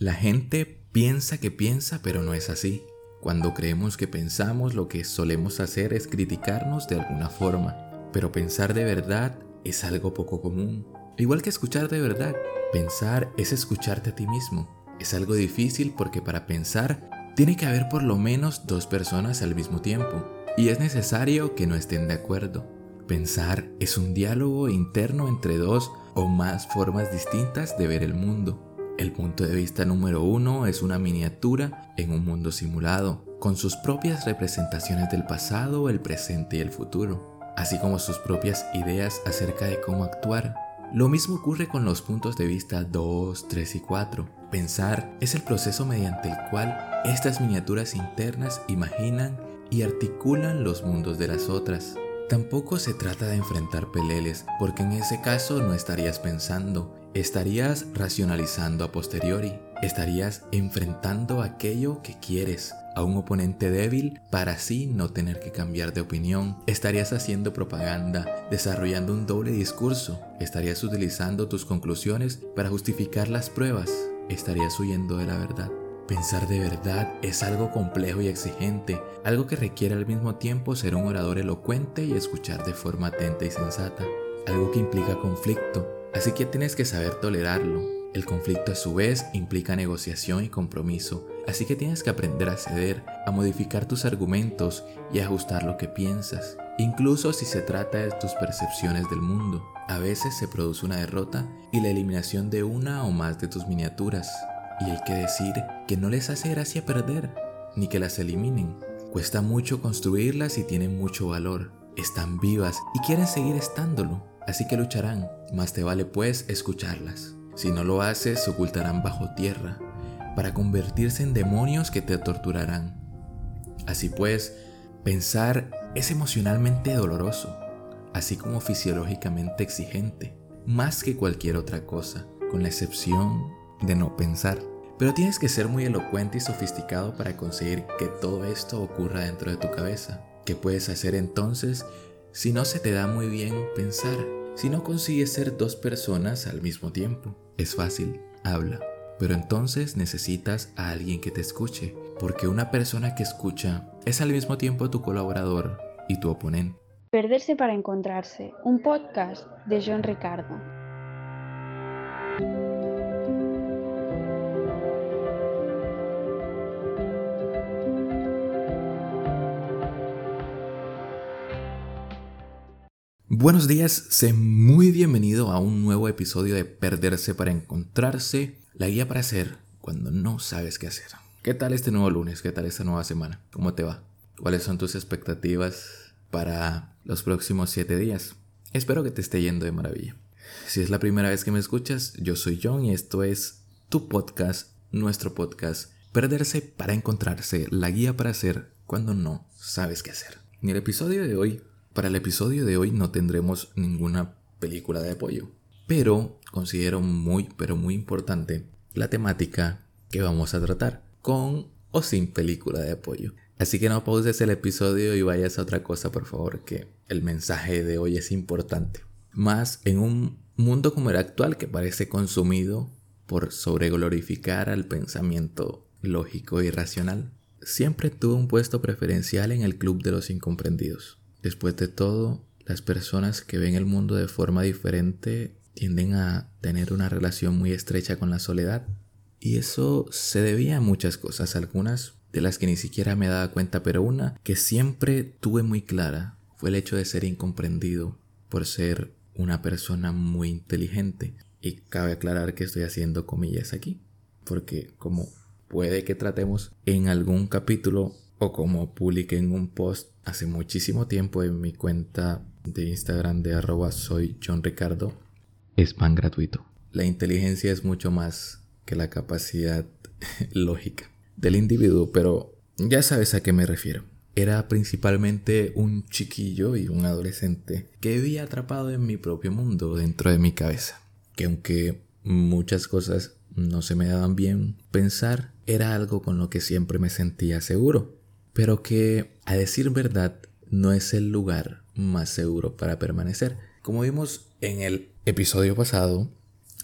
[0.00, 2.82] La gente piensa que piensa, pero no es así.
[3.20, 7.76] Cuando creemos que pensamos, lo que solemos hacer es criticarnos de alguna forma.
[8.10, 10.86] Pero pensar de verdad es algo poco común.
[11.18, 12.34] Igual que escuchar de verdad.
[12.72, 14.70] Pensar es escucharte a ti mismo.
[14.98, 19.54] Es algo difícil porque para pensar tiene que haber por lo menos dos personas al
[19.54, 20.24] mismo tiempo.
[20.56, 22.66] Y es necesario que no estén de acuerdo.
[23.06, 28.69] Pensar es un diálogo interno entre dos o más formas distintas de ver el mundo.
[29.00, 33.74] El punto de vista número uno es una miniatura en un mundo simulado, con sus
[33.76, 39.64] propias representaciones del pasado, el presente y el futuro, así como sus propias ideas acerca
[39.64, 40.54] de cómo actuar.
[40.92, 44.28] Lo mismo ocurre con los puntos de vista 2, 3 y 4.
[44.50, 51.16] Pensar es el proceso mediante el cual estas miniaturas internas imaginan y articulan los mundos
[51.16, 51.94] de las otras.
[52.30, 58.84] Tampoco se trata de enfrentar peleles, porque en ese caso no estarías pensando, estarías racionalizando
[58.84, 65.40] a posteriori, estarías enfrentando aquello que quieres a un oponente débil para así no tener
[65.40, 72.38] que cambiar de opinión, estarías haciendo propaganda, desarrollando un doble discurso, estarías utilizando tus conclusiones
[72.54, 73.90] para justificar las pruebas,
[74.28, 75.79] estarías huyendo de la verdad.
[76.10, 80.96] Pensar de verdad es algo complejo y exigente, algo que requiere al mismo tiempo ser
[80.96, 84.02] un orador elocuente y escuchar de forma atenta y sensata,
[84.48, 87.80] algo que implica conflicto, así que tienes que saber tolerarlo.
[88.12, 92.56] El conflicto a su vez implica negociación y compromiso, así que tienes que aprender a
[92.56, 98.10] ceder, a modificar tus argumentos y ajustar lo que piensas, incluso si se trata de
[98.20, 99.64] tus percepciones del mundo.
[99.86, 103.68] A veces se produce una derrota y la eliminación de una o más de tus
[103.68, 104.28] miniaturas,
[104.80, 105.54] y hay que decir
[105.86, 107.34] que no les hace gracia perder,
[107.76, 108.76] ni que las eliminen.
[109.12, 111.72] Cuesta mucho construirlas y tienen mucho valor.
[111.96, 117.34] Están vivas y quieren seguir estándolo, así que lucharán, más te vale pues escucharlas.
[117.56, 119.78] Si no lo haces, se ocultarán bajo tierra,
[120.34, 122.98] para convertirse en demonios que te torturarán.
[123.86, 124.56] Así pues,
[125.04, 127.54] pensar es emocionalmente doloroso,
[128.14, 133.42] así como fisiológicamente exigente, más que cualquier otra cosa, con la excepción
[133.82, 134.69] de no pensar.
[135.00, 139.50] Pero tienes que ser muy elocuente y sofisticado para conseguir que todo esto ocurra dentro
[139.50, 140.20] de tu cabeza.
[140.44, 141.86] ¿Qué puedes hacer entonces
[142.32, 144.14] si no se te da muy bien pensar?
[144.56, 147.34] Si no consigues ser dos personas al mismo tiempo.
[147.56, 148.78] Es fácil, habla.
[149.18, 154.32] Pero entonces necesitas a alguien que te escuche, porque una persona que escucha es al
[154.32, 155.78] mismo tiempo tu colaborador
[156.10, 156.78] y tu oponente.
[157.08, 160.79] Perderse para encontrarse, un podcast de John Ricardo.
[173.40, 179.08] Buenos días, sé muy bienvenido a un nuevo episodio de Perderse para Encontrarse, la guía
[179.08, 181.06] para hacer cuando no sabes qué hacer.
[181.42, 182.42] ¿Qué tal este nuevo lunes?
[182.42, 183.40] ¿Qué tal esta nueva semana?
[183.50, 184.02] ¿Cómo te va?
[184.38, 185.86] ¿Cuáles son tus expectativas
[186.30, 188.34] para los próximos siete días?
[188.74, 190.16] Espero que te esté yendo de maravilla.
[190.66, 194.06] Si es la primera vez que me escuchas, yo soy John y esto es tu
[194.10, 200.36] podcast, nuestro podcast, Perderse para Encontrarse, la guía para hacer cuando no sabes qué hacer.
[200.60, 201.62] En el episodio de hoy
[201.92, 205.50] para el episodio de hoy no tendremos ninguna película de apoyo,
[205.86, 208.64] pero considero muy, pero muy importante
[208.94, 213.34] la temática que vamos a tratar, con o sin película de apoyo.
[213.58, 217.22] Así que no pauses el episodio y vayas a otra cosa, por favor, que el
[217.22, 219.00] mensaje de hoy es importante.
[219.32, 222.90] Más en un mundo como el actual que parece consumido
[223.26, 227.32] por sobreglorificar al pensamiento lógico y racional.
[227.62, 231.19] Siempre tuve un puesto preferencial en el club de los incomprendidos.
[231.42, 236.92] Después de todo, las personas que ven el mundo de forma diferente tienden a tener
[236.92, 238.86] una relación muy estrecha con la soledad.
[239.38, 243.50] Y eso se debía a muchas cosas, algunas de las que ni siquiera me daba
[243.50, 248.18] cuenta, pero una que siempre tuve muy clara fue el hecho de ser incomprendido
[248.48, 251.34] por ser una persona muy inteligente.
[251.62, 254.00] Y cabe aclarar que estoy haciendo comillas aquí,
[254.44, 255.28] porque como
[255.68, 261.42] puede que tratemos en algún capítulo o como publiqué en un post hace muchísimo tiempo
[261.42, 265.12] en mi cuenta de Instagram de arroba soy John Ricardo,
[265.76, 266.64] es pan gratuito.
[266.92, 269.86] La inteligencia es mucho más que la capacidad
[270.52, 274.04] lógica del individuo, pero ya sabes a qué me refiero.
[274.36, 280.30] Era principalmente un chiquillo y un adolescente que vivía atrapado en mi propio mundo dentro
[280.30, 281.00] de mi cabeza.
[281.34, 286.60] Que aunque muchas cosas no se me daban bien pensar, era algo con lo que
[286.60, 288.19] siempre me sentía seguro
[288.52, 290.36] pero que, a decir verdad,
[290.68, 293.56] no es el lugar más seguro para permanecer.
[293.82, 296.28] Como vimos en el episodio pasado,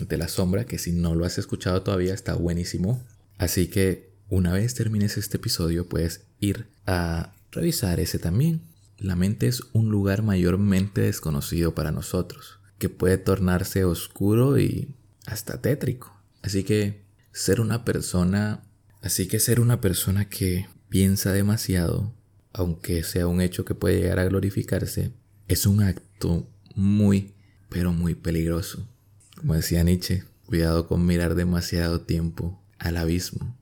[0.00, 3.02] de la sombra, que si no lo has escuchado todavía está buenísimo.
[3.38, 8.62] Así que una vez termines este episodio puedes ir a revisar ese también.
[8.98, 14.94] La mente es un lugar mayormente desconocido para nosotros, que puede tornarse oscuro y
[15.26, 16.14] hasta tétrico.
[16.42, 17.02] Así que
[17.32, 18.62] ser una persona,
[19.02, 20.66] así que ser una persona que
[20.96, 22.14] piensa demasiado,
[22.54, 25.12] aunque sea un hecho que puede llegar a glorificarse,
[25.46, 27.34] es un acto muy,
[27.68, 28.88] pero muy peligroso.
[29.36, 33.58] Como decía Nietzsche, cuidado con mirar demasiado tiempo al abismo,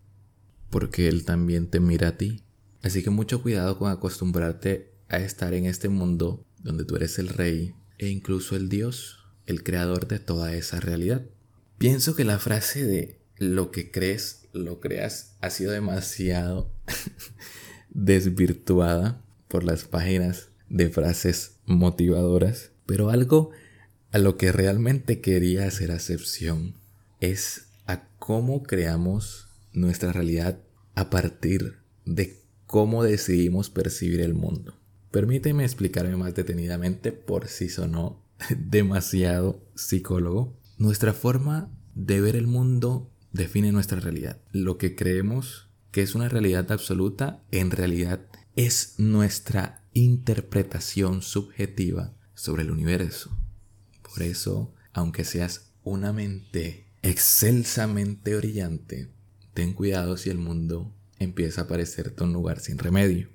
[0.71, 2.45] porque él también te mira a ti.
[2.85, 7.31] Así que mucho cuidado con acostumbrarte a estar en este mundo donde tú eres el
[7.31, 11.27] rey e incluso el Dios, el creador de toda esa realidad.
[11.79, 16.74] Pienso que la frase de lo que crees, lo creas ha sido demasiado
[17.91, 23.51] desvirtuada por las páginas de frases motivadoras, pero algo
[24.13, 26.75] a lo que realmente quería hacer acepción
[27.21, 30.59] es a cómo creamos nuestra realidad
[30.95, 34.79] a partir de cómo decidimos percibir el mundo.
[35.11, 38.23] Permíteme explicarme más detenidamente por si sonó
[38.57, 40.57] demasiado psicólogo.
[40.79, 44.41] Nuestra forma de ver el mundo define nuestra realidad.
[44.53, 48.27] Lo que creemos que es una realidad absoluta, en realidad
[48.57, 53.31] es nuestra interpretación subjetiva sobre el universo.
[54.03, 59.09] Por eso, aunque seas una mente excelsamente brillante,
[59.55, 63.29] ten cuidado si el mundo empieza a parecerte un lugar sin remedio.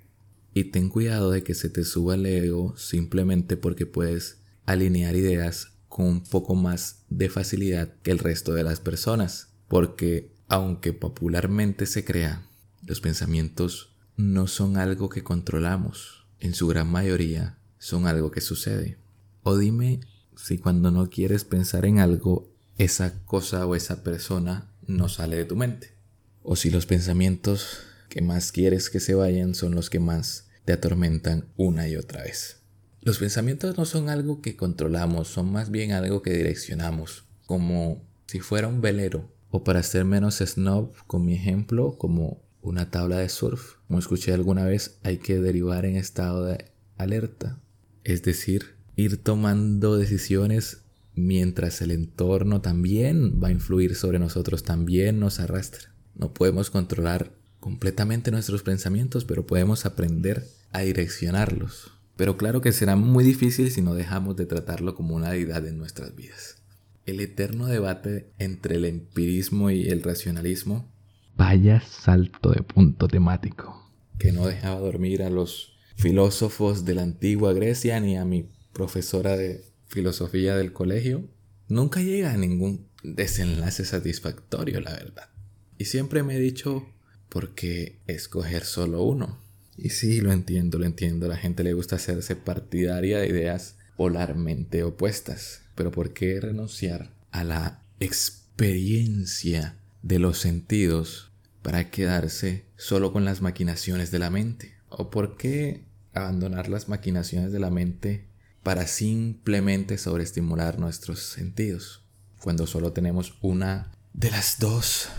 [0.53, 5.77] Y ten cuidado de que se te suba el ego simplemente porque puedes alinear ideas
[5.87, 9.47] con un poco más de facilidad que el resto de las personas.
[9.69, 12.48] Porque aunque popularmente se crea,
[12.89, 16.25] los pensamientos no son algo que controlamos.
[16.39, 18.97] En su gran mayoría son algo que sucede.
[19.43, 19.99] O dime
[20.35, 25.45] si cuando no quieres pensar en algo, esa cosa o esa persona no sale de
[25.45, 25.93] tu mente.
[26.41, 27.77] O si los pensamientos
[28.09, 32.23] que más quieres que se vayan son los que más te atormentan una y otra
[32.23, 32.63] vez.
[33.01, 38.39] Los pensamientos no son algo que controlamos, son más bien algo que direccionamos, como si
[38.39, 43.29] fuera un velero, o para ser menos snob con mi ejemplo, como una tabla de
[43.29, 43.75] surf.
[43.87, 46.65] Como escuché alguna vez, hay que derivar en estado de
[46.97, 47.59] alerta,
[48.03, 50.83] es decir, ir tomando decisiones
[51.15, 55.93] mientras el entorno también va a influir sobre nosotros, también nos arrastra.
[56.15, 61.91] No podemos controlar completamente nuestros pensamientos, pero podemos aprender a direccionarlos.
[62.15, 65.77] Pero claro que será muy difícil si no dejamos de tratarlo como una deidad en
[65.77, 66.57] nuestras vidas.
[67.05, 70.91] El eterno debate entre el empirismo y el racionalismo.
[71.39, 73.89] Vaya salto de punto temático.
[74.17, 79.37] Que no dejaba dormir a los filósofos de la antigua Grecia ni a mi profesora
[79.37, 81.29] de filosofía del colegio,
[81.69, 85.29] nunca llega a ningún desenlace satisfactorio, la verdad.
[85.77, 86.85] Y siempre me he dicho,
[87.29, 89.39] ¿por qué escoger solo uno?
[89.77, 91.29] Y sí, lo entiendo, lo entiendo.
[91.29, 95.61] La gente le gusta hacerse partidaria de ideas polarmente opuestas.
[95.75, 101.28] Pero ¿por qué renunciar a la experiencia de los sentidos
[101.61, 104.75] para quedarse solo con las maquinaciones de la mente?
[104.89, 108.27] ¿O por qué abandonar las maquinaciones de la mente
[108.63, 112.03] para simplemente sobreestimular nuestros sentidos.
[112.41, 115.09] Cuando solo tenemos una de las dos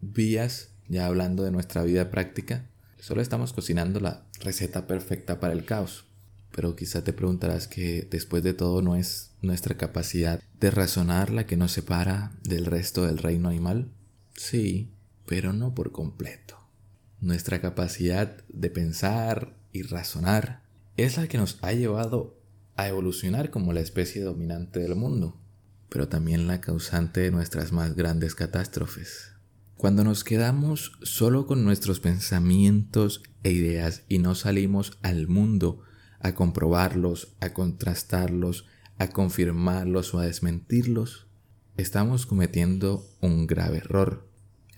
[0.00, 2.66] vías, ya hablando de nuestra vida práctica,
[2.98, 6.06] solo estamos cocinando la receta perfecta para el caos.
[6.52, 11.46] Pero quizá te preguntarás que después de todo no es nuestra capacidad de razonar la
[11.46, 13.92] que nos separa del resto del reino animal.
[14.36, 14.90] Sí,
[15.30, 16.58] pero no por completo.
[17.20, 20.64] Nuestra capacidad de pensar y razonar
[20.96, 22.36] es la que nos ha llevado
[22.74, 25.40] a evolucionar como la especie dominante del mundo,
[25.88, 29.36] pero también la causante de nuestras más grandes catástrofes.
[29.76, 35.80] Cuando nos quedamos solo con nuestros pensamientos e ideas y no salimos al mundo
[36.18, 38.66] a comprobarlos, a contrastarlos,
[38.98, 41.28] a confirmarlos o a desmentirlos,
[41.76, 44.28] estamos cometiendo un grave error.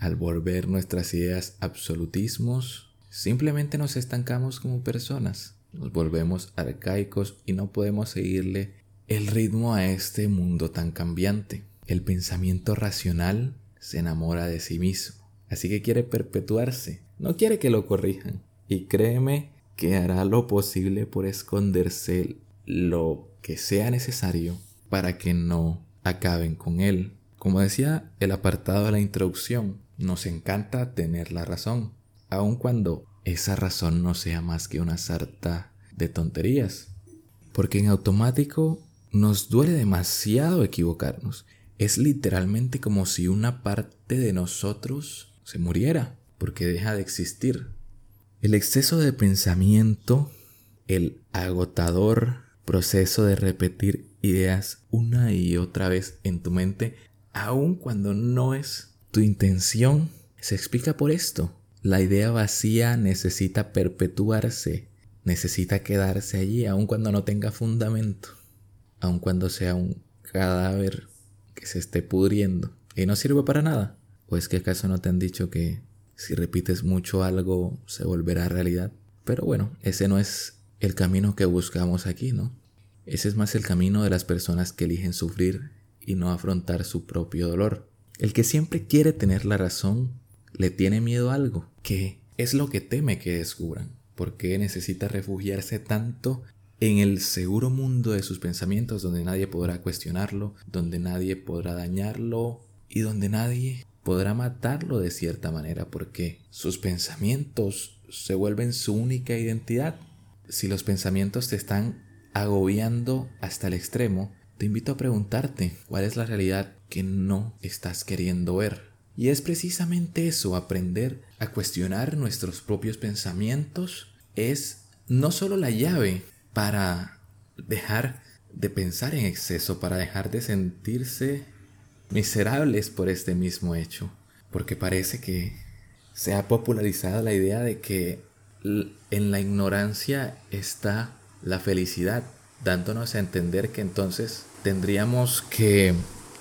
[0.02, 7.72] Al volver nuestras ideas absolutismos, simplemente nos estancamos como personas nos volvemos arcaicos y no
[7.72, 8.74] podemos seguirle
[9.08, 11.64] el ritmo a este mundo tan cambiante.
[11.86, 17.70] El pensamiento racional se enamora de sí mismo, así que quiere perpetuarse, no quiere que
[17.70, 18.42] lo corrijan.
[18.68, 24.56] Y créeme que hará lo posible por esconderse lo que sea necesario
[24.88, 27.12] para que no acaben con él.
[27.38, 31.92] Como decía el apartado de la introducción, nos encanta tener la razón,
[32.28, 36.88] aun cuando esa razón no sea más que una sarta de tonterías.
[37.52, 38.80] Porque en automático
[39.12, 41.46] nos duele demasiado equivocarnos.
[41.78, 47.72] es literalmente como si una parte de nosotros se muriera, porque deja de existir.
[48.40, 50.30] El exceso de pensamiento,
[50.86, 56.96] el agotador proceso de repetir ideas una y otra vez en tu mente,
[57.32, 60.08] aun cuando no es tu intención,
[60.40, 61.54] se explica por esto.
[61.82, 64.88] La idea vacía necesita perpetuarse,
[65.22, 68.30] necesita quedarse allí aun cuando no tenga fundamento,
[69.00, 71.08] aun cuando sea un cadáver
[71.54, 73.98] que se esté pudriendo y no sirve para nada.
[74.28, 75.82] ¿O es que acaso no te han dicho que
[76.16, 78.92] si repites mucho algo se volverá realidad?
[79.24, 82.56] Pero bueno, ese no es el camino que buscamos aquí, ¿no?
[83.04, 87.04] Ese es más el camino de las personas que eligen sufrir y no afrontar su
[87.04, 87.91] propio dolor.
[88.22, 90.12] El que siempre quiere tener la razón
[90.52, 95.80] le tiene miedo a algo, que es lo que teme que descubran, porque necesita refugiarse
[95.80, 96.44] tanto
[96.78, 102.64] en el seguro mundo de sus pensamientos donde nadie podrá cuestionarlo, donde nadie podrá dañarlo
[102.88, 109.36] y donde nadie podrá matarlo de cierta manera porque sus pensamientos se vuelven su única
[109.36, 109.96] identidad.
[110.48, 116.16] Si los pensamientos te están agobiando hasta el extremo, te invito a preguntarte cuál es
[116.16, 118.92] la realidad que no estás queriendo ver.
[119.16, 126.22] Y es precisamente eso, aprender a cuestionar nuestros propios pensamientos, es no solo la llave
[126.52, 127.18] para
[127.56, 131.44] dejar de pensar en exceso, para dejar de sentirse
[132.10, 134.10] miserables por este mismo hecho.
[134.50, 135.56] Porque parece que
[136.14, 138.20] se ha popularizado la idea de que
[139.10, 142.22] en la ignorancia está la felicidad,
[142.64, 145.94] dándonos a entender que entonces tendríamos que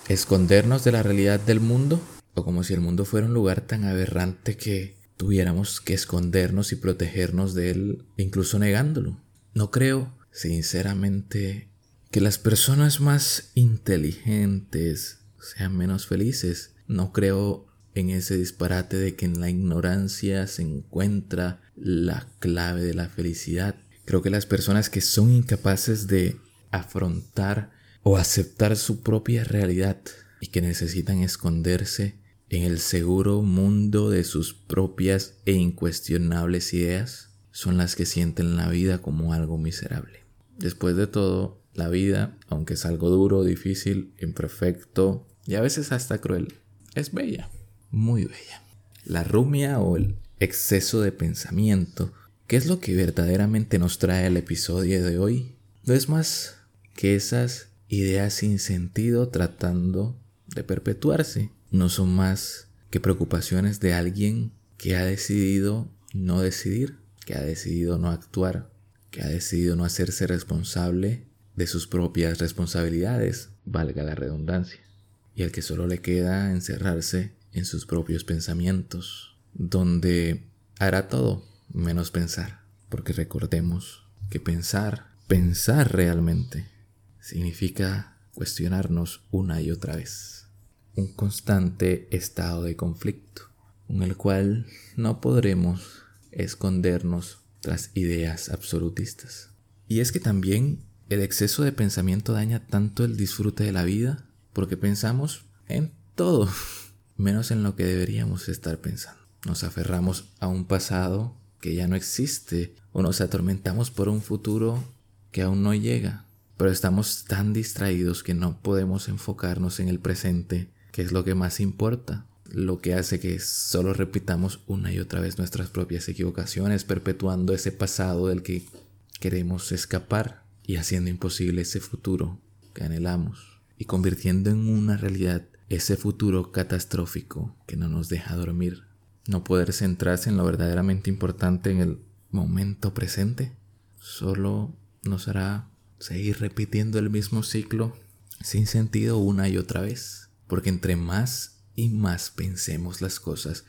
[0.08, 2.02] escondernos de la realidad del mundo,
[2.34, 6.76] o como si el mundo fuera un lugar tan aberrante que tuviéramos que escondernos y
[6.76, 9.20] protegernos de él, incluso negándolo.
[9.54, 11.70] No creo, sinceramente,
[12.10, 16.72] que las personas más inteligentes sean menos felices.
[16.88, 22.94] No creo en ese disparate de que en la ignorancia se encuentra la clave de
[22.94, 23.76] la felicidad.
[24.12, 26.36] Creo que las personas que son incapaces de
[26.70, 27.72] afrontar
[28.04, 30.02] o aceptar su propia realidad
[30.42, 37.78] y que necesitan esconderse en el seguro mundo de sus propias e incuestionables ideas, son
[37.78, 40.26] las que sienten la vida como algo miserable.
[40.58, 46.20] Después de todo, la vida, aunque es algo duro, difícil, imperfecto y a veces hasta
[46.20, 46.56] cruel,
[46.96, 47.50] es bella,
[47.92, 48.62] muy bella.
[49.06, 52.12] La rumia o el exceso de pensamiento,
[52.52, 55.56] que es lo que verdaderamente nos trae el episodio de hoy,
[55.86, 56.58] no es más
[56.98, 61.50] que esas ideas sin sentido tratando de perpetuarse.
[61.70, 67.98] No son más que preocupaciones de alguien que ha decidido no decidir que ha decidido
[67.98, 68.70] no actuar,
[69.12, 74.82] que ha decidido no hacerse responsable de sus propias responsabilidades, valga la redundancia,
[75.36, 82.12] y al que solo le queda encerrarse en sus propios pensamientos, donde hará todo menos
[82.12, 86.68] pensar, porque recordemos que pensar, pensar realmente,
[87.20, 90.48] significa cuestionarnos una y otra vez,
[90.96, 93.44] un constante estado de conflicto,
[93.90, 99.50] en el cual no podremos escondernos tras ideas absolutistas.
[99.88, 104.26] Y es que también el exceso de pensamiento daña tanto el disfrute de la vida
[104.54, 106.50] porque pensamos en todo,
[107.18, 109.20] menos en lo que deberíamos estar pensando.
[109.46, 114.84] Nos aferramos a un pasado que ya no existe o nos atormentamos por un futuro
[115.32, 116.26] que aún no llega,
[116.58, 121.36] pero estamos tan distraídos que no podemos enfocarnos en el presente, que es lo que
[121.36, 126.84] más importa lo que hace que solo repitamos una y otra vez nuestras propias equivocaciones,
[126.84, 128.66] perpetuando ese pasado del que
[129.20, 132.40] queremos escapar y haciendo imposible ese futuro
[132.74, 138.84] que anhelamos y convirtiendo en una realidad ese futuro catastrófico que no nos deja dormir.
[139.32, 142.00] No poder centrarse en lo verdaderamente importante en el
[142.32, 143.54] momento presente
[143.98, 145.70] solo nos hará
[146.00, 147.96] seguir repitiendo el mismo ciclo
[148.42, 150.32] sin sentido una y otra vez.
[150.48, 153.64] Porque entre más y más pensemos las cosas,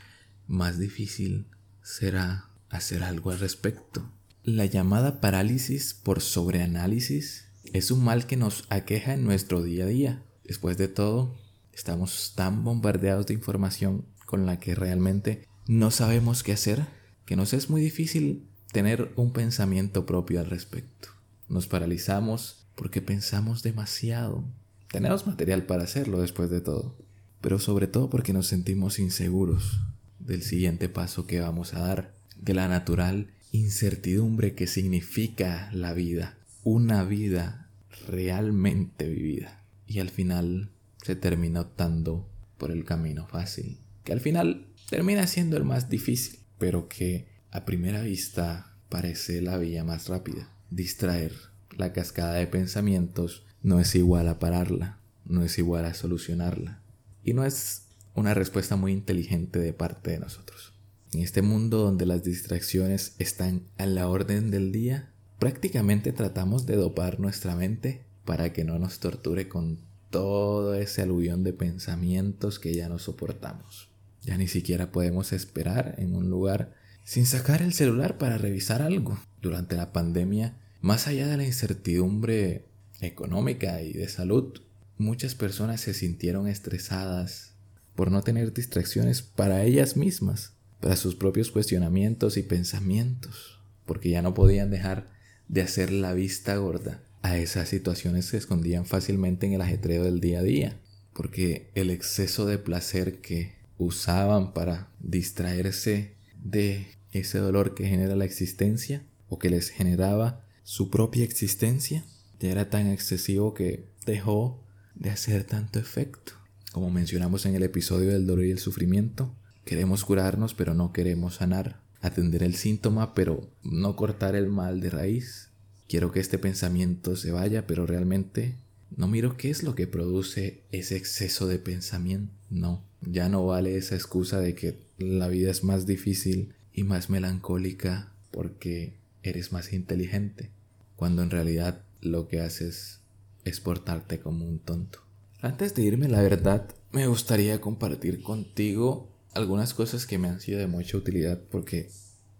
[0.48, 1.46] más difícil
[1.80, 4.10] será hacer algo al respecto.
[4.42, 9.88] La llamada parálisis por sobreanálisis es un mal que nos aqueja en nuestro día a
[9.88, 10.22] día.
[10.42, 11.36] Después de todo,
[11.72, 16.86] estamos tan bombardeados de información con la que realmente no sabemos qué hacer,
[17.24, 21.08] que nos es muy difícil tener un pensamiento propio al respecto.
[21.48, 24.44] Nos paralizamos porque pensamos demasiado.
[24.90, 26.96] Tenemos material para hacerlo después de todo
[27.42, 29.80] pero sobre todo porque nos sentimos inseguros
[30.20, 36.38] del siguiente paso que vamos a dar, de la natural incertidumbre que significa la vida,
[36.62, 37.68] una vida
[38.08, 39.64] realmente vivida.
[39.86, 40.70] Y al final
[41.02, 46.40] se termina optando por el camino fácil, que al final termina siendo el más difícil,
[46.58, 50.50] pero que a primera vista parece la vía más rápida.
[50.68, 51.32] Distraer
[51.78, 56.82] la cascada de pensamientos no es igual a pararla, no es igual a solucionarla.
[57.24, 60.74] Y no es una respuesta muy inteligente de parte de nosotros.
[61.14, 66.76] En este mundo donde las distracciones están a la orden del día, prácticamente tratamos de
[66.76, 69.78] dopar nuestra mente para que no nos torture con
[70.10, 73.91] todo ese aluvión de pensamientos que ya no soportamos.
[74.22, 76.74] Ya ni siquiera podemos esperar en un lugar
[77.04, 79.18] sin sacar el celular para revisar algo.
[79.40, 82.66] Durante la pandemia, más allá de la incertidumbre
[83.00, 84.60] económica y de salud,
[84.98, 87.54] muchas personas se sintieron estresadas
[87.96, 94.22] por no tener distracciones para ellas mismas, para sus propios cuestionamientos y pensamientos, porque ya
[94.22, 95.10] no podían dejar
[95.48, 100.20] de hacer la vista gorda a esas situaciones se escondían fácilmente en el ajetreo del
[100.20, 100.76] día a día,
[101.12, 108.24] porque el exceso de placer que usaban para distraerse de ese dolor que genera la
[108.24, 112.04] existencia o que les generaba su propia existencia
[112.40, 114.62] ya era tan excesivo que dejó
[114.94, 116.32] de hacer tanto efecto.
[116.72, 119.34] Como mencionamos en el episodio del dolor y el sufrimiento,
[119.64, 124.90] queremos curarnos pero no queremos sanar, atender el síntoma pero no cortar el mal de
[124.90, 125.50] raíz.
[125.88, 128.56] Quiero que este pensamiento se vaya pero realmente
[128.96, 132.32] no miro qué es lo que produce ese exceso de pensamiento.
[132.50, 137.10] No, ya no vale esa excusa de que la vida es más difícil y más
[137.10, 140.50] melancólica porque eres más inteligente,
[140.96, 143.00] cuando en realidad lo que haces
[143.44, 145.00] es portarte como un tonto.
[145.40, 150.58] Antes de irme, la verdad, me gustaría compartir contigo algunas cosas que me han sido
[150.58, 151.90] de mucha utilidad porque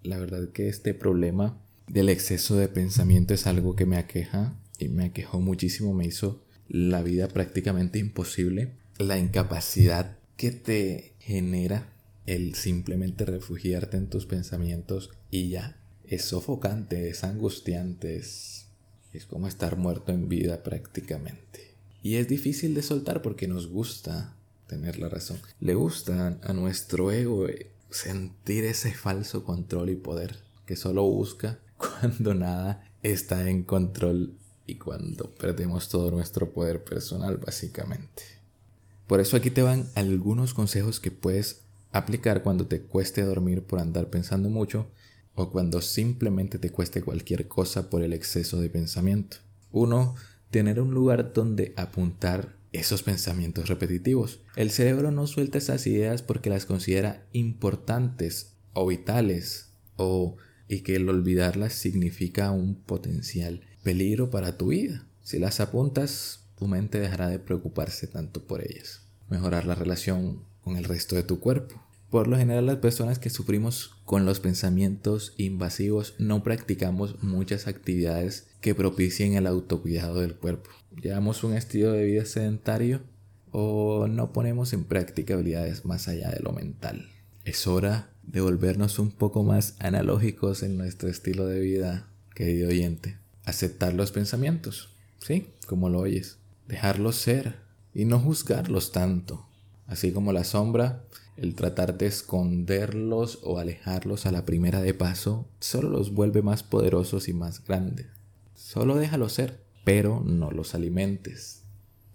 [0.03, 4.89] la verdad que este problema del exceso de pensamiento es algo que me aqueja y
[4.89, 8.73] me aquejó muchísimo, me hizo la vida prácticamente imposible.
[8.99, 11.93] La incapacidad que te genera
[12.27, 15.79] el simplemente refugiarte en tus pensamientos y ya.
[16.05, 18.67] Es sofocante, es angustiante, es,
[19.13, 21.75] es como estar muerto en vida prácticamente.
[22.03, 25.39] Y es difícil de soltar porque nos gusta tener la razón.
[25.61, 27.47] Le gusta a nuestro ego
[27.91, 34.35] sentir ese falso control y poder que solo busca cuando nada está en control
[34.73, 38.23] y cuando perdemos todo nuestro poder personal básicamente.
[39.07, 41.61] Por eso aquí te van algunos consejos que puedes
[41.93, 44.89] aplicar cuando te cueste dormir por andar pensando mucho
[45.35, 49.39] o cuando simplemente te cueste cualquier cosa por el exceso de pensamiento.
[49.71, 50.15] Uno,
[50.51, 54.41] tener un lugar donde apuntar esos pensamientos repetitivos.
[54.57, 60.97] El cerebro no suelta esas ideas porque las considera importantes o vitales o y que
[60.97, 65.07] el olvidarlas significa un potencial peligro para tu vida.
[65.23, 69.03] Si las apuntas, tu mente dejará de preocuparse tanto por ellas.
[69.29, 71.83] Mejorar la relación con el resto de tu cuerpo.
[72.11, 78.49] Por lo general las personas que sufrimos con los pensamientos invasivos no practicamos muchas actividades
[78.61, 80.69] que propicien el autocuidado del cuerpo.
[81.01, 83.01] Llevamos un estilo de vida sedentario
[83.51, 87.09] o no ponemos en práctica habilidades más allá de lo mental.
[87.45, 93.22] Es hora de volvernos un poco más analógicos en nuestro estilo de vida, querido oyente.
[93.45, 95.49] Aceptar los pensamientos, ¿sí?
[95.67, 96.39] Como lo oyes.
[96.69, 97.57] Dejarlos ser
[97.95, 99.47] y no juzgarlos tanto.
[99.87, 101.05] Así como la sombra,
[101.37, 106.63] el tratar de esconderlos o alejarlos a la primera de paso solo los vuelve más
[106.63, 108.07] poderosos y más grandes.
[108.55, 111.63] Solo déjalos ser, pero no los alimentes.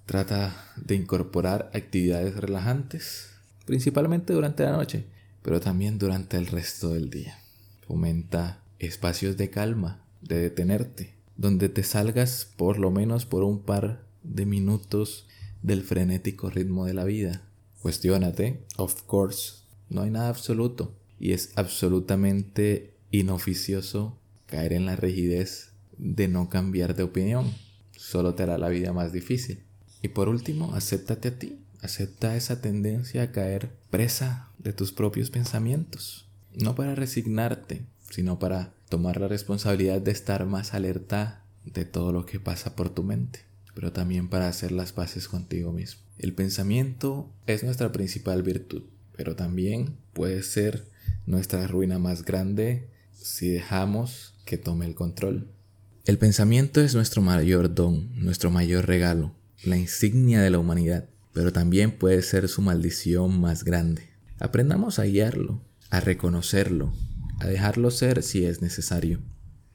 [0.05, 3.31] Trata de incorporar actividades relajantes,
[3.65, 5.05] principalmente durante la noche,
[5.41, 7.37] pero también durante el resto del día.
[7.85, 14.03] Fomenta espacios de calma, de detenerte, donde te salgas por lo menos por un par
[14.23, 15.27] de minutos
[15.61, 17.47] del frenético ritmo de la vida
[17.81, 25.71] Cuestiónate, of course, no hay nada absoluto y es absolutamente inoficioso caer en la rigidez
[25.97, 27.53] de no cambiar de opinión.
[27.95, 29.63] Solo te hará la vida más difícil.
[30.01, 31.59] Y por último, acéptate a ti.
[31.81, 36.27] Acepta esa tendencia a caer presa de tus propios pensamientos.
[36.53, 42.25] No para resignarte, sino para tomar la responsabilidad de estar más alerta de todo lo
[42.25, 43.41] que pasa por tu mente,
[43.73, 46.01] pero también para hacer las paces contigo mismo.
[46.17, 48.83] El pensamiento es nuestra principal virtud,
[49.15, 50.85] pero también puede ser
[51.25, 55.49] nuestra ruina más grande si dejamos que tome el control.
[56.05, 61.51] El pensamiento es nuestro mayor don, nuestro mayor regalo, la insignia de la humanidad, pero
[61.51, 64.03] también puede ser su maldición más grande.
[64.39, 66.93] Aprendamos a guiarlo, a reconocerlo,
[67.39, 69.19] a dejarlo ser si es necesario,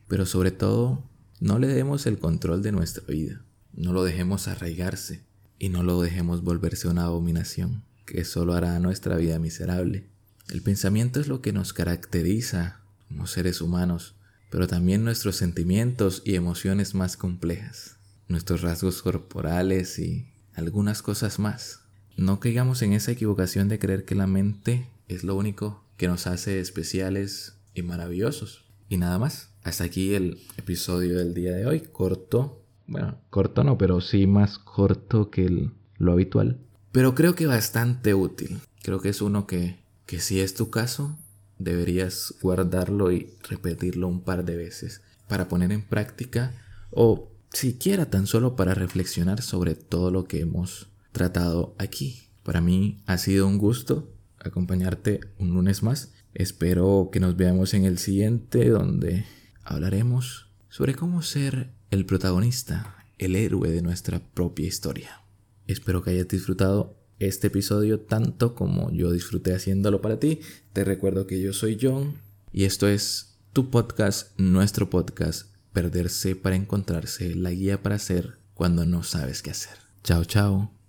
[0.08, 1.08] pero sobre todo,
[1.40, 5.22] no le demos el control de nuestra vida, no lo dejemos arraigarse,
[5.62, 10.08] y no lo dejemos volverse una abominación que solo hará nuestra vida miserable.
[10.48, 14.16] El pensamiento es lo que nos caracteriza como seres humanos,
[14.50, 17.96] pero también nuestros sentimientos y emociones más complejas,
[18.26, 21.82] nuestros rasgos corporales y algunas cosas más.
[22.16, 26.26] No caigamos en esa equivocación de creer que la mente es lo único que nos
[26.26, 28.64] hace especiales y maravillosos.
[28.88, 29.50] Y nada más.
[29.62, 31.80] Hasta aquí el episodio del día de hoy.
[31.80, 32.64] Corto.
[32.86, 36.58] Bueno, corto no, pero sí más corto que lo habitual.
[36.90, 38.60] Pero creo que bastante útil.
[38.82, 41.16] Creo que es uno que, que si es tu caso,
[41.58, 46.52] deberías guardarlo y repetirlo un par de veces para poner en práctica
[46.90, 52.28] o siquiera tan solo para reflexionar sobre todo lo que hemos tratado aquí.
[52.42, 54.12] Para mí ha sido un gusto
[54.44, 56.12] acompañarte un lunes más.
[56.34, 59.24] Espero que nos veamos en el siguiente donde
[59.64, 65.22] hablaremos sobre cómo ser el protagonista, el héroe de nuestra propia historia.
[65.66, 70.40] Espero que hayas disfrutado este episodio tanto como yo disfruté haciéndolo para ti.
[70.72, 72.16] Te recuerdo que yo soy John
[72.52, 78.84] y esto es tu podcast, nuestro podcast, Perderse para encontrarse, la guía para hacer cuando
[78.84, 79.78] no sabes qué hacer.
[80.04, 80.81] Chao, chao.